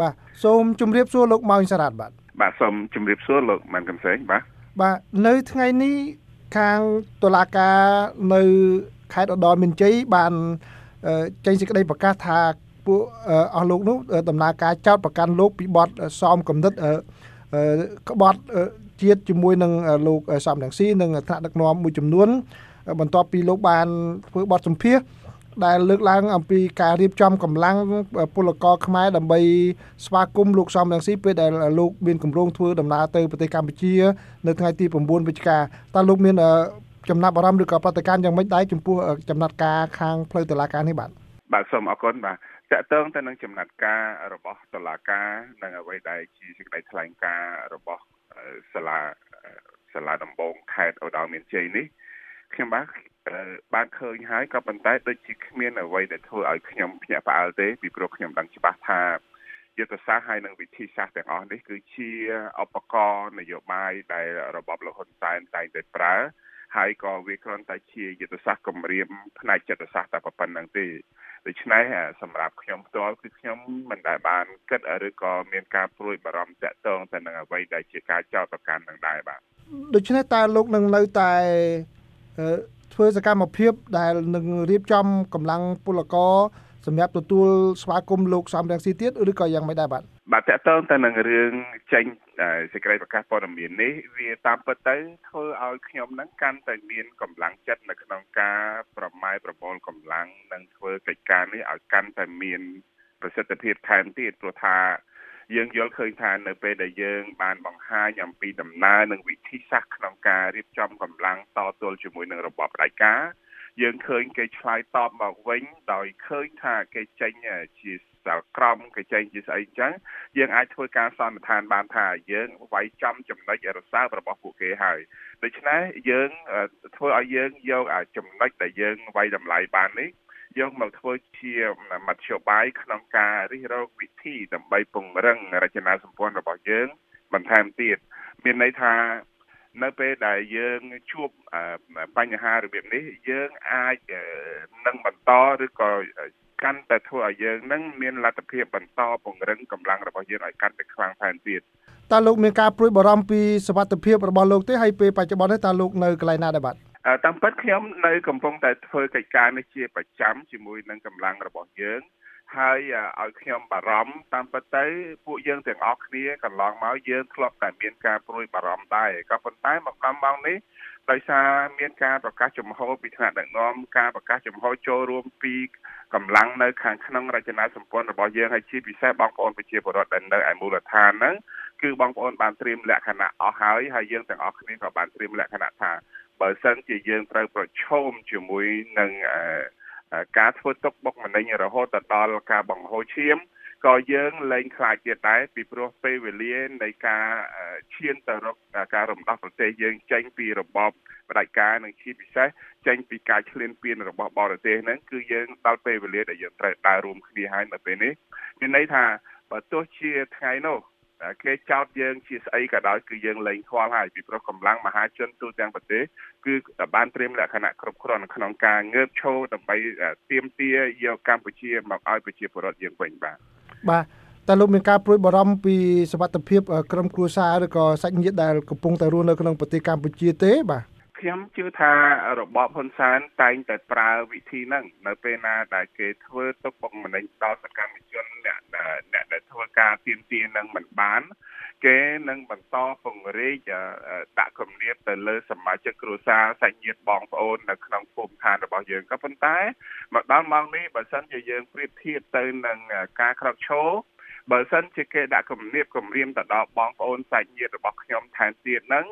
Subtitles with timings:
[0.00, 0.12] បាទ
[0.44, 4.42] សូមជម្រាបសួរលោកម៉ោងសារ៉ាត់បាទបាទសូមជម្រាបសួរលោកម៉ាន់កំសែងបាទ
[4.80, 5.94] បាទនៅថ្ងៃនេះ
[6.56, 6.80] ខាង
[7.22, 7.78] តុលាការ
[8.34, 8.42] នៅ
[9.12, 10.32] ខេត្តឧត្តរមានជ័យបាន
[11.46, 12.38] ចេញសេចក្តីប្រកាសថា
[12.86, 13.00] ពួក
[13.54, 13.96] អស់លោកនោះ
[14.28, 15.88] ដំណើរការចោតប្រកាន់លោកពីបទ
[16.20, 16.72] សមគំនិត
[18.08, 18.40] ក្បត់
[19.02, 19.72] ជាតិជាមួយនឹង
[20.06, 22.28] លោកសំរងស៊ីនិងថ្នាក់ដឹកនាំមួយចំនួន
[23.00, 23.86] បន្ទាប់ពីលោកបាន
[24.28, 24.98] ធ្វើបទសម្ភាស
[25.66, 27.76] ដែលលើកឡើងអំពីការរៀបចំកម្លាំង
[28.34, 29.40] ពលករខ្មែរដើម្បី
[30.06, 33.94] ស្វាគមន៍លោកសំរងស៊ីពេលដែលលោកមានគម្រោងធ្វើដំណើរទៅប្រទេសកម្ពុជា
[34.46, 35.58] នៅថ្ងៃទី9វិច្ឆិកា
[35.94, 36.34] តើលោកមាន
[37.10, 38.96] ចំណាប់អារម្មណ៍ឬក៏ប្រតិកម្មយ៉ាងម៉េចដែរចំពោះ
[39.30, 41.10] ចំណាត់ការខាងផ្លូវតុលាការនេះបាទ
[41.52, 42.36] បាទសូមអរគុណបាទ
[42.72, 45.28] តកតងទៅនឹងចំណាត់ការរបស់តុលាការ
[45.62, 48.02] និងអ្វីដែលជាសេចក្តីថ្លែងការណ៍របស់
[48.72, 48.98] សាលា
[49.94, 51.86] សាលាដំបងខេត្តឧត្តរមានជ័យនេះ
[52.54, 52.86] ខ្ញុំបាទ
[53.74, 59.02] បានឃើញហើយក៏ប៉ុន្តែដូចជាគ្មានអ្វីដែលធ្វើឲ្យខ្ញុំភ្ញាក់ផ្អើលទេពីព្រោះខ្ញុំដឹងច្បាស់ថា
[59.78, 62.10] យុទ្ធសាស្ត្រហើយនិងវិធីសាស្ត្រទាំងអស់នេះគឺជា
[62.62, 66.14] ឧបករណ៍នយោបាយដែលរបបលហ៊ុនសែនតែងតែប្រើ
[66.76, 69.08] ហើយក៏វាគ្រាន់តែជាយុទ្ធសាស្ត្រគម្រាម
[69.40, 70.86] ផ្នែកចិត្តសាស្ត្រតែប៉ុណ្្នឹងទេ
[71.46, 71.82] ដូច្នេះ
[72.22, 73.58] សម្រាប់ខ្ញុំផ្ទាល់គឺខ្ញុំ
[73.90, 79.40] មិនដែលបានគិតឬក៏មានការព្រួយបារម្ភតាក់ទងទៅនឹងអ្វីដែលជាការចោទប្រកាន់នឹងដែរបាទ
[79.94, 81.32] ដូច្នេះតើលោកនឹងនៅតែ
[82.94, 86.34] ធ្វើសកម្មភាពដែលនឹងរៀបចំកម្លាំងពលករ
[86.86, 87.48] សម្រាប់ទទួល
[87.82, 91.52] ស្វាគមន៍លោកសំរងស៊ីទៀតឬក៏យ៉ាងមិនដែរបាទបាទតកតងទៅនឹងរឿង
[91.92, 92.04] ចេញ
[92.72, 94.96] សេចក្តីប្រកាសព័ត៌មាននេះវាតាមពិតទៅ
[95.28, 98.60] ធ្វើឲ្យខ្ញុំនឹងកាន់តែមានកម្លាំងចិត្តនៅក្នុងការ
[98.96, 102.60] ប្រម៉ែប្រមូលកម្លាំងនិងធ្វើកិច្ចការនេះឲ្យកាន់តែមាន
[103.20, 104.76] ប្រសិទ្ធភាពថែមទៀតព្រោះថា
[105.54, 113.22] យើងយល់ឃើញថានៅពេលដែលយើងបានបង្ហាញអំពីដំណើរនិងវិធីសាស្ត្រក្នុងការរៀបចំកម្លាំងតទល់ជាមួយនឹងរបបផ្ដាច់ការ
[113.82, 117.32] យើងឃើញគេឆ្លើយតបមកវិញដោយឃើញថាគេចេញ
[117.80, 117.92] ជា
[118.24, 119.92] សាលក្រមគេចេញជាស្អីអញ្ចឹង
[120.38, 125.00] យើងអាចធ្វើការសន្និដ្ឋានបានថាយើងវាយចំចំណុចរសើបរបស់ពួកគេហើយ
[125.44, 126.30] ដូច្នេះយើង
[126.96, 127.84] ធ្វើឲ្យយើងយក
[128.16, 130.10] ចំណុចដែលយើងវាយតម្លៃបាននេះ
[130.60, 131.54] យកមកធ្វើជា
[132.08, 136.88] មធ្យោបាយក្នុងការរិះរកវិធីដើម្បីពង្រឹងរចនាសម្ព័ន្ធរបស់យើង
[137.34, 137.98] បន្ថែមទៀត
[138.44, 138.94] មានន័យថា
[139.82, 140.80] នៅពេលដែលយើង
[141.12, 141.28] ជួប
[142.18, 143.96] បញ្ហារបៀបនេះយើងអាច
[144.86, 145.30] នឹងបន្ត
[145.64, 145.90] ឬក៏
[146.62, 151.60] កាន់តែធ្វើឲ្យយើងនឹងមានលទ្ធភាពបន្តពង្រឹងកម្លាំងរបស់យើងឲ្យកាន់តែខ្លាំងថែមទៀត
[152.12, 156.93] តើលោកមានការព្រួយបារម្ភពីសវត្ថភាពរបស់លោកទេហើយពេលបច្ចុប្បន្ននេះតើលោកនៅកន្លែងណាដែរបាទ
[157.24, 162.00] តាមពិតខ្ញុំនៅកំពុងតែធ្វើកិច្ចការនេះជាប្រចាំជាមួយនឹងកម្លាំងរបស់យើង
[162.56, 162.80] ហើយ
[163.20, 164.84] ឲ្យខ្ញុំបារម្ភតាមពិតទៅ
[165.26, 170.56] ពួកយើងទាំងអស់គ្នាកន្លងមកយើងធ្លាប់តែមានការព្រួយបារម្ភដែរក៏ប៉ុន្តែមកដល់ម៉ោងនេះ
[171.10, 171.48] ដោយសារ
[171.78, 175.54] មានការប្រកាសចំហពីថ្នាក់ដឹកនាំការប្រកាសចំហចូលរួមពី
[176.14, 181.34] កម្លាំងនៅខាងក្នុងរចនាសម្ព័ន្ធរបស់យើងហើយជាពិសេសបងប្អូនប្រជាពលរដ្ឋដែលនៅឯមូលដ្ឋានហ្នឹង
[181.82, 185.92] គឺបងប្អូនបានត្រៀមលក្ខណៈអស់ហើយហើយយើងទាំងអស់គ្នាក៏បានត្រៀមលក្ខណៈថា
[186.40, 188.66] បើសិនជាយើងត្រូវប្រឈមជាមួយ
[188.98, 189.10] នឹង
[190.38, 193.38] ការធ្វើទុកបុកម្នេញរហូតដល់ការបង្ហូរឈាម
[193.86, 197.26] ក៏យើងលែងខ្លាចទៀតដែរពីព្រោះពេលវេលានៃការ
[197.94, 198.56] ឈានទៅរក
[198.94, 200.90] ការរំដោះប្រទេសយើងចេញពីរបប
[201.30, 202.48] ផ្ដាច់ការនិងជាពិសេស
[202.86, 208.12] ចេញពីការឈ្លានពានរបស់បរទេសហ្នឹងគឺយើងដល់ពេលវេលាដែលយើងត្រូវដើររួមគ្នាហើយនៅពេលនេះ
[208.60, 209.04] មានន័យថា
[209.50, 210.78] បើទោះជាថ្ងៃនោះ
[211.42, 216.02] គេចោទយើងជាស្អីក៏ដោយគឺយើងលែងខ្វល់ហើយពីព្រោះកម្លាំងមហាជនទូទាំងប្រទេស
[216.44, 216.54] គឺ
[216.94, 219.76] បានត្រៀមលក្ខណៈគ្រប់គ្រាន់ក្នុងការងើបឈរដើម្បី
[220.30, 223.36] ទាមទារយកកម្ពុជាមកឲ្យប្រជាពលរដ្ឋយើងវិញបាទ
[223.90, 224.04] បាទ
[224.48, 225.76] តើលោកមានការព្រួយបារម្ភពី
[226.12, 226.60] សវត្ថភាព
[226.92, 230.93] ក្រុមគ្រួសារឬក៏សាច់ញាតិដែលកំពុងតែរស់នៅក្នុងប្រទេសកម្ពុជាទេបាទ
[231.24, 231.92] ខ្ញុំជឿថា
[232.40, 238.58] របបហ៊ុនសែនតែងតែប្រើវិធីហ្នឹងនៅពេលណាដែលគេធ្វើទុកបុកម្នេញដល់សកម្មជនអ្នក
[239.12, 241.22] អ្នកដែលធ្វើការទៀមទានឹងមិនបាន
[241.84, 241.98] គេ
[242.28, 243.70] នឹងបន្តពង្រីក
[244.38, 249.58] ដាក់គំនាបទៅលើសមាជិកគ្រួសារសាច់ញាតិបងប្អូននៅក្នុងភូមិឋានរបស់យើងក៏ប៉ុន្តែ
[250.14, 252.78] មកដល់ម៉ោងនេះបើសិនជាយើងប្រៀបធៀបទៅនឹង
[253.20, 253.88] ការក្រោកឈរ
[254.52, 259.06] បើសិនជាគេដាក់គំនាបគំរាមទៅដល់បងប្អូនសាច់ញាតិរបស់ខ្ញុំថែមទៀតហ្នឹង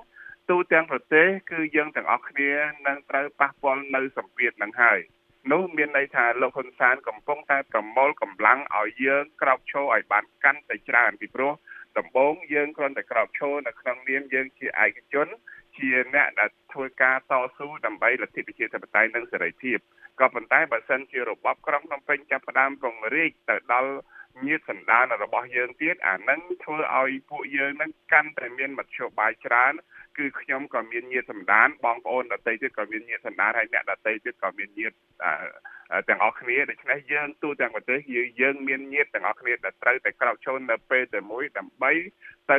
[0.50, 2.52] ទូទាំងប្រទេសគឺយើងទាំងអស់គ្នា
[2.86, 4.98] នឹងត្រូវប៉ះពាល់នៅសម្ពាធនឹងហើយ
[5.52, 11.52] នោះមានន័យថាលោកហ៊ុនសែនកំពុងតែប្រមូលកម្លាំងឲ្យយើងក្រោកឈរឲ្យបានកាន់តែច្រើនពីព្រោះ
[11.98, 15.28] ដំបូងយើងគ្រាន់តែក្រោកឈរនៅក្នុងនាមយើងជាឯកជន
[15.76, 19.78] ជាអ្នកដែលធ្វើការតស៊ូដើម្បីលទ្ធិប្រជាធិបតេយ្យនិងសេរីភាព
[20.20, 23.92] ក៏ប៉ុន្តែបើសិនជារបបក្រុងភ្នំពេញចាប់ផ្ដើមពង្រីកទៅដល់
[24.46, 29.72] ញាតសន្តានរបស់យើងទៀតអានឹងធ្វើឲ្យពួកយើងនឹងកាន់តែមានមធ្យោបាយច្រើន
[30.18, 34.96] គឺខ្ញុំក៏មានញាតិសម្ដានបងប្អូនដទៃទៀតក៏មានញាតិសម្ដានហើយអ្នកដទៃទៀតក៏មានញាតិ
[36.08, 37.98] ទាំងអស់គ្នាដូច្នេះយើងទូទាំងប្រទេស
[38.40, 41.90] យើងមានញាតិទាំងអស់គ្នាដែលត្រូវតែក្រោកឈរនៅពេលតែមួយដើម្បី
[42.50, 42.58] ទៅ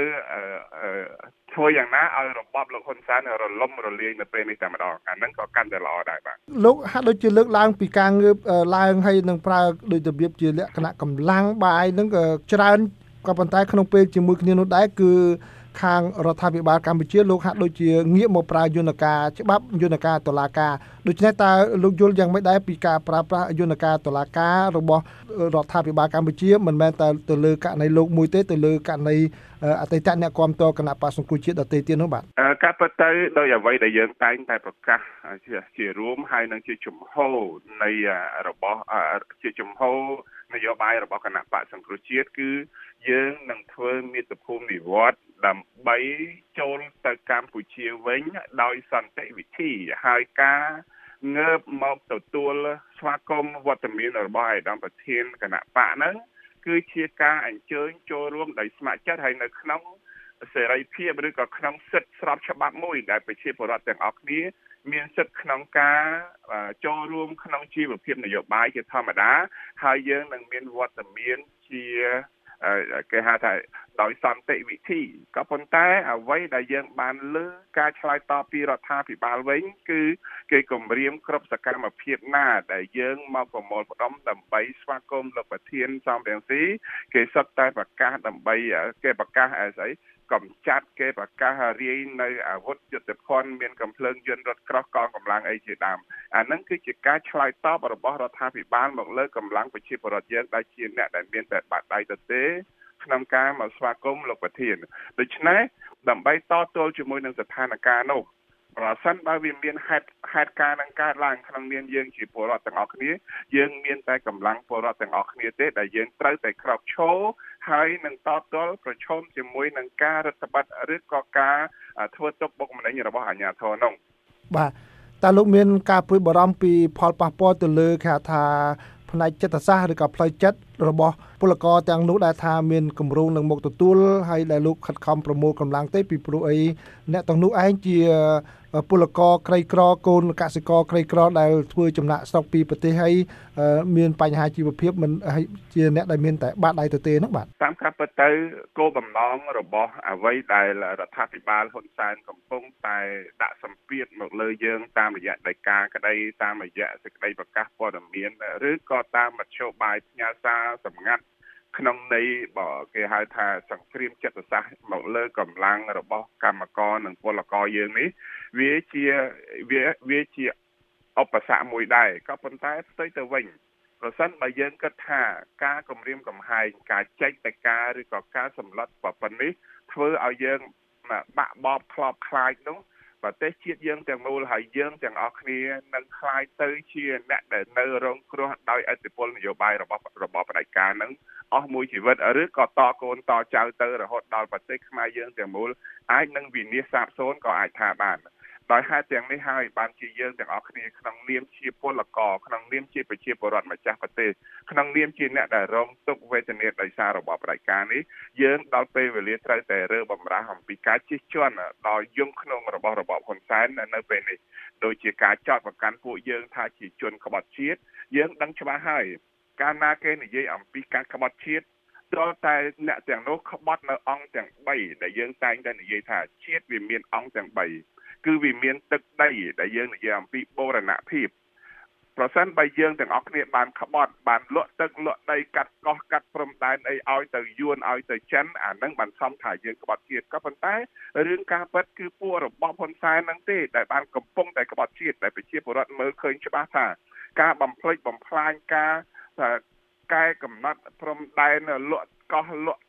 [1.54, 6.36] ធ្វើយ៉ាងណាឲ្យរបបលោកហ៊ុនសែនរលំរលាយនៅពេលនេះតែម្ដងអាហ្នឹងក៏កាន់តែល្អដែរបាទ
[6.66, 8.38] លោកហាក់ដូចជាលើកឡើងពីការងើប
[8.76, 9.62] ឡើងហើយនឹងប្រើ
[9.92, 12.24] ដោយរបៀបជាលក្ខណៈកម្លាំងបាយនឹងក៏
[12.54, 12.80] ច្រើន
[13.28, 15.12] ក៏ប៉ុន្តែក្នុងពេលជាមួយគ្នានោះដែរគឺ
[15.82, 20.74] ខាងរដ្ឋាភិបាលកម្ពុជាលោកហាក់ដូចជាងាកមកប្រើយន្តការច្បាប់យន្តការតុលាការ
[21.08, 21.52] ដូច្នេះតើ
[21.84, 25.04] លោកយល់យ៉ាងម៉េចដែរពីការប្រើប្រាស់យន្តការតុលាការរបស់
[25.56, 29.18] រដ្ឋាភិបាលកម្ពុជាមិនមែនតែទៅលើករណីលោកមួយទេទៅលើករណី
[29.82, 32.24] អតីតអ្នកគាំទ្រគណៈបក្សសង្គ្រោះជាតិដទៃទៀតនោះបាទ
[32.64, 35.00] ការពិតទៅដោយអ្វីដែលយើងតែងតែប្រកាស
[35.46, 37.36] ជាជារួមហើយនឹងជាជំហរ
[37.84, 37.92] នៃ
[38.48, 38.80] របស់
[39.42, 39.98] ជាជំហរ
[40.54, 42.50] នយោបាយរបស់គណៈបក្សសង្គ្រោះជាតិគឺ
[43.10, 45.98] យើងនឹងធ្វើមាតុភូមិនិវត្ត ដើម្បី
[46.60, 48.24] ចូលទៅកម្ពុជាវិញ
[48.64, 49.72] ដោយសន្តិវិធី
[50.06, 50.64] ហើយការ
[51.38, 52.54] ងើបមកទទួល
[52.98, 56.16] ស្វាគមន៍វត្តមានរបស់ឯកឧត្តមប្រធានគណៈបកហ្នឹង
[56.66, 59.82] គឺជាការអញ្ជើញចូលរួមដោយស្ម័គ្រចិត្តហើយនៅក្នុង
[60.54, 64.42] សេរីភាពឬក៏ក្នុងសិទ្ធិស្របច្បាប់មួយដែលប្រជាពលរដ្ឋទាំងអស់គ្នា
[64.92, 66.04] មានសិទ្ធិក្នុងការ
[66.86, 69.32] ចូលរួមក្នុងជីវភាពនយោបាយជាធម្មតា
[69.84, 71.38] ហើយយើងនឹងមានវត្តមាន
[71.70, 71.86] ជា
[73.12, 73.54] គេហៅថា
[74.02, 75.02] ដោយសន្តិវិធី
[75.36, 77.46] ក៏ប៉ុន្តែអ្វីដែលយើងបានលើ
[77.80, 80.02] ការឆ្លើយតបពីរដ្ឋាភិបាលវិញ គឺ
[80.52, 86.62] គេគម្រាមគ្រប់សកម្មភាពណាដែលយើងមកប្រមូលផ្ដុំដើម្បីស្វាគមន៍លោកប្រធានសំរងស៊ី
[87.14, 88.56] គេសុទ្ធតែប្រកាសដើម្បី
[89.04, 89.90] គេប្រកាសស្អី
[90.32, 96.00] កំចាត់គេប្រកាសរាយនៅអាវុធយុទ្ធភ័ណ្ឌមានកំភ្លើងយន្តរថក្រោះកងកម្លាំងអីជាដើម
[96.36, 102.44] អានឹងគឺជាការឆ្លើយតបរបស់រដ្ឋាភិបាលមកលើកម្លាំងប្រជាពលរដ្ឋយើងដែលជាអ្នកដែលមានតែបាត់ដៃទៅទេ
[103.04, 104.76] ក្នុងការមកស្វាគមន៍លោកប្រធាន
[105.20, 105.62] ដូច្នេះ
[106.10, 108.24] ដើម្បីតទល់ជាមួយនឹងស្ថានភាពនោះ
[108.78, 113.12] ប្រសិនបើវាមានហេតុហេតុការណ៍នឹងកើតឡើងក្នុងនាមយើងជាពលរដ្ឋទាំងអស់គ្នា
[113.56, 117.18] យើងមានតែកម្លាំងពលរដ្ឋទាំងអស់គ្នាទេដែលយើងត្រូវតែក្រោកឈរ
[117.70, 121.58] ហើយនឹងតទល់ប្រឈមជាមួយនឹងការរដ្ឋបတ်ឬក៏ការ
[122.16, 123.94] ធ្វើទុកបុកម្នេញរបស់អាជ្ញាធរនោះ
[124.56, 124.72] បាទ
[125.24, 128.44] តើលោកមានការព្រួយបារម្ភពីផលប៉ះពាល់ទៅលើគេថា
[129.12, 130.58] ផ្នែកចិត្តសាស្ត្រឬក៏ផ្លូវចិត្ត
[130.90, 133.98] របស់ពលករទាំងនោះដែលថាមានគម្រោងនឹងមកទទួល
[134.30, 136.58] ហើយដែលលោកខិតខំប្រមូលកម្លាំងទេពីព្រោះអី
[137.14, 137.98] អ្នកទាំងនោះឯងជា
[138.90, 143.14] ពលករក្រីក្រកូនកសិករក្រីក្រដែលធ្វើចំណាក់ស្រុកពីប្រទេសហើយ
[143.98, 145.12] មានបញ្ហាជីវភាពមិន
[145.74, 148.30] ជាអ្នកដែលមានតែបាតដៃទៅទេហ្នឹងបាទតាមការពិតទៅ
[148.78, 150.68] គោលបំណងរបស់អ្វីដែល
[151.00, 153.00] រដ្ឋាភិបាលហ៊ុនសែនកំពុងតែ
[153.42, 158.32] ដាក់សម្ពាធមកលើយើងតាមរយៈដីកាក្តីតាមរយៈសេចក្តីប្រកាសព័ត៌មាន
[158.70, 161.24] ឬក៏តាមមធ្យោបាយផ្ញើសារសម្ងាត់
[161.78, 162.28] ក្នុងន័យ
[162.58, 168.10] បើគេហៅថាសង្គ្រាមចិត្តសាស្ត្រមកលើកម្លាំងរបស់កម្មករនិងពលករយើងនេះ
[168.60, 169.06] វាជា
[169.72, 170.46] វាវាជា
[171.22, 173.46] ឧបសគ្គមួយដែរក៏ប៉ុន្តែផ្ទុយទៅវិញ
[174.02, 175.22] ប្រសិនបើយើងគិតថា
[175.64, 179.52] ការគម្រាមកំហែងការចេញទៅការឬក៏ការសម្លុតប៉ុណ្នេះ
[179.92, 180.60] ធ្វើឲ្យយើង
[181.38, 182.78] បាក់បបខ្លោបខ្លាចនោះ
[183.23, 185.61] ប្រទេសជាតិយើងទាំងមូលហើយយើងទាំងអស់គ្នា
[185.95, 191.13] នឹងคลายទៅជាអ្នកដែលនៅរងគ្រោះដោយអធិបុលនយោបាយរបស់របបផ្ដាច់ការនឹង
[191.55, 195.71] អស់មួយជីវិតឬក៏តកូនតចៅទៅរហូតដល់ប្រទេសខ្មែរយើងទាំងមូល
[196.13, 198.19] អាចនឹងវិនាសសាបសូន្យក៏អាចថាបាន
[198.72, 204.32] ដោយហេតុទាំងនេះហើយបានជាយើងទាំងអស់គ្នាក្នុងនាមជាពលករក្នុងនាមជាប្រជាពលរដ្ឋម្ចាស់ប្រទេស
[204.72, 208.02] ក្នុងនាមជាអ្នកដែលរងទុក្ខវេទនាដោយសាររបបផ្ដាច់ការនេះ
[208.42, 211.56] យើងដល់ពេលវេលាត្រូវតែរើបំរាស់អំពីការជិះជាន់
[211.88, 214.38] ដល់យំក្នុងរបស់របបហ៊ុនសែននៅពេលនេះ
[214.84, 217.80] ដូចជាការចោទប្រកាន់ពួកយើងថាជាជនក្បត់ជាតិ
[218.16, 219.06] យើងដឹងច្បាស់ហើយ
[219.62, 221.66] កាលណាគេនិយាយអំពីការក្បត់ជាតិ
[222.18, 222.56] ដល់តែ
[222.88, 227.93] អ្នកទាំងនោះក្បត់នៅអង្គទាំង3ដែលយើងតែងតែនិយាយថាជាតិវាមានអង្គទាំង3
[228.26, 231.30] គឺវាមានទឹកដីដែលយើងនិយាយអំពីបូរណភាព
[232.18, 240.76] ប្រសិនបើយើងទាំងអស់គ្នាបានក្បត់បានលក់ទឹកលក់ដីកាត់កោះកាត់ព្រំដែនអីឲ្យទៅយួនឲ្យទៅចិនអានឹងបានសំថាយើងក្បត់ជាតិក៏ប៉ុន្តែ
[241.28, 246.86] រឿងការពិតគឺពួករបបហ៊ុនសែននឹងទេដែលបានកំពុងតែក្បត់ជាតិដែលប្រជាពលរដ្ឋមើលឃើញច្បាស់ថា
[247.42, 248.94] ការបំផ្លិចបំផ្លាញការ
[250.14, 251.60] កែកំណត់ព្រំដែន
[251.92, 252.82] លក់កោះលក់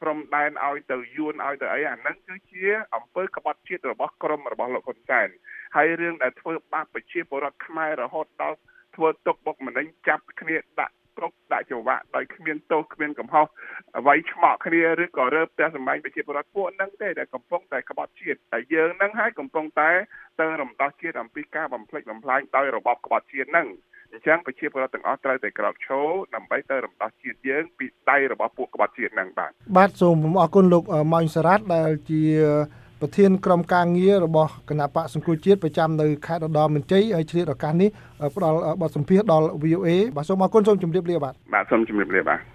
[0.00, 5.28] ព្រំដែនឲ្យទៅយួនឲ្យទៅអីអាហ្នឹងគឺជាអំពើក្បត់ជាតិរបស់ក្រមរបស់លោកហ៊ុនសែន
[5.76, 8.58] ហើយរឿងដែលធ្វើបាបប្រជាពលរដ្ឋខ្មែររហូតដល់
[8.96, 13.46] ធ្វើទុកបុកម្នេញចាប់គ្នាដាក់គុកដាក់ច្រវាក់ដោយគ្មានទោសគ្មានកំហុស
[13.98, 19.90] អ្វីឆ្មក់គ្នាឬក៏រើផ្ទះសម្បែងប្រជាពលរដ្ឋពួកហ្នឹងទេដែលកំពុងតែក្បត់ជាតិតែយើងហ្នឹងហើយកំពុងតែ
[20.40, 23.68] ទៅរំដោះជាតិអំពីការបំផ្លិចបំផ្លាញដោយរបបក្បត់ជាតិហ្នឹង
[24.14, 32.22] អញ្ចឹងប្រជាពលរដ្ឋទាំងអស់ត្រូវតែក្រោកឈរដើម្បីទៅរំដោះជាតិយើងពីដៃរបស់ពួកក្បត់ជាតិហ្នឹងបាទបាទសូមអរគុណលោកម៉ាញ់សារ៉ាត់ដែលជា
[33.00, 37.90] ប្រធានក្រុមការងាររបស់គណៈបកសង្គ្រោះជាតិប្រចាំនៅខេត្តឧត្តរមានជ័យហើយឆ្លៀតឱកាសនេះ
[38.36, 42.40] ផ្ដល់បទសម្ភាសន៍ដល់ VOA បាទសូមអរគុណសូមជម្រាបលាបាទបាទសូមជម្រាបលាបាទ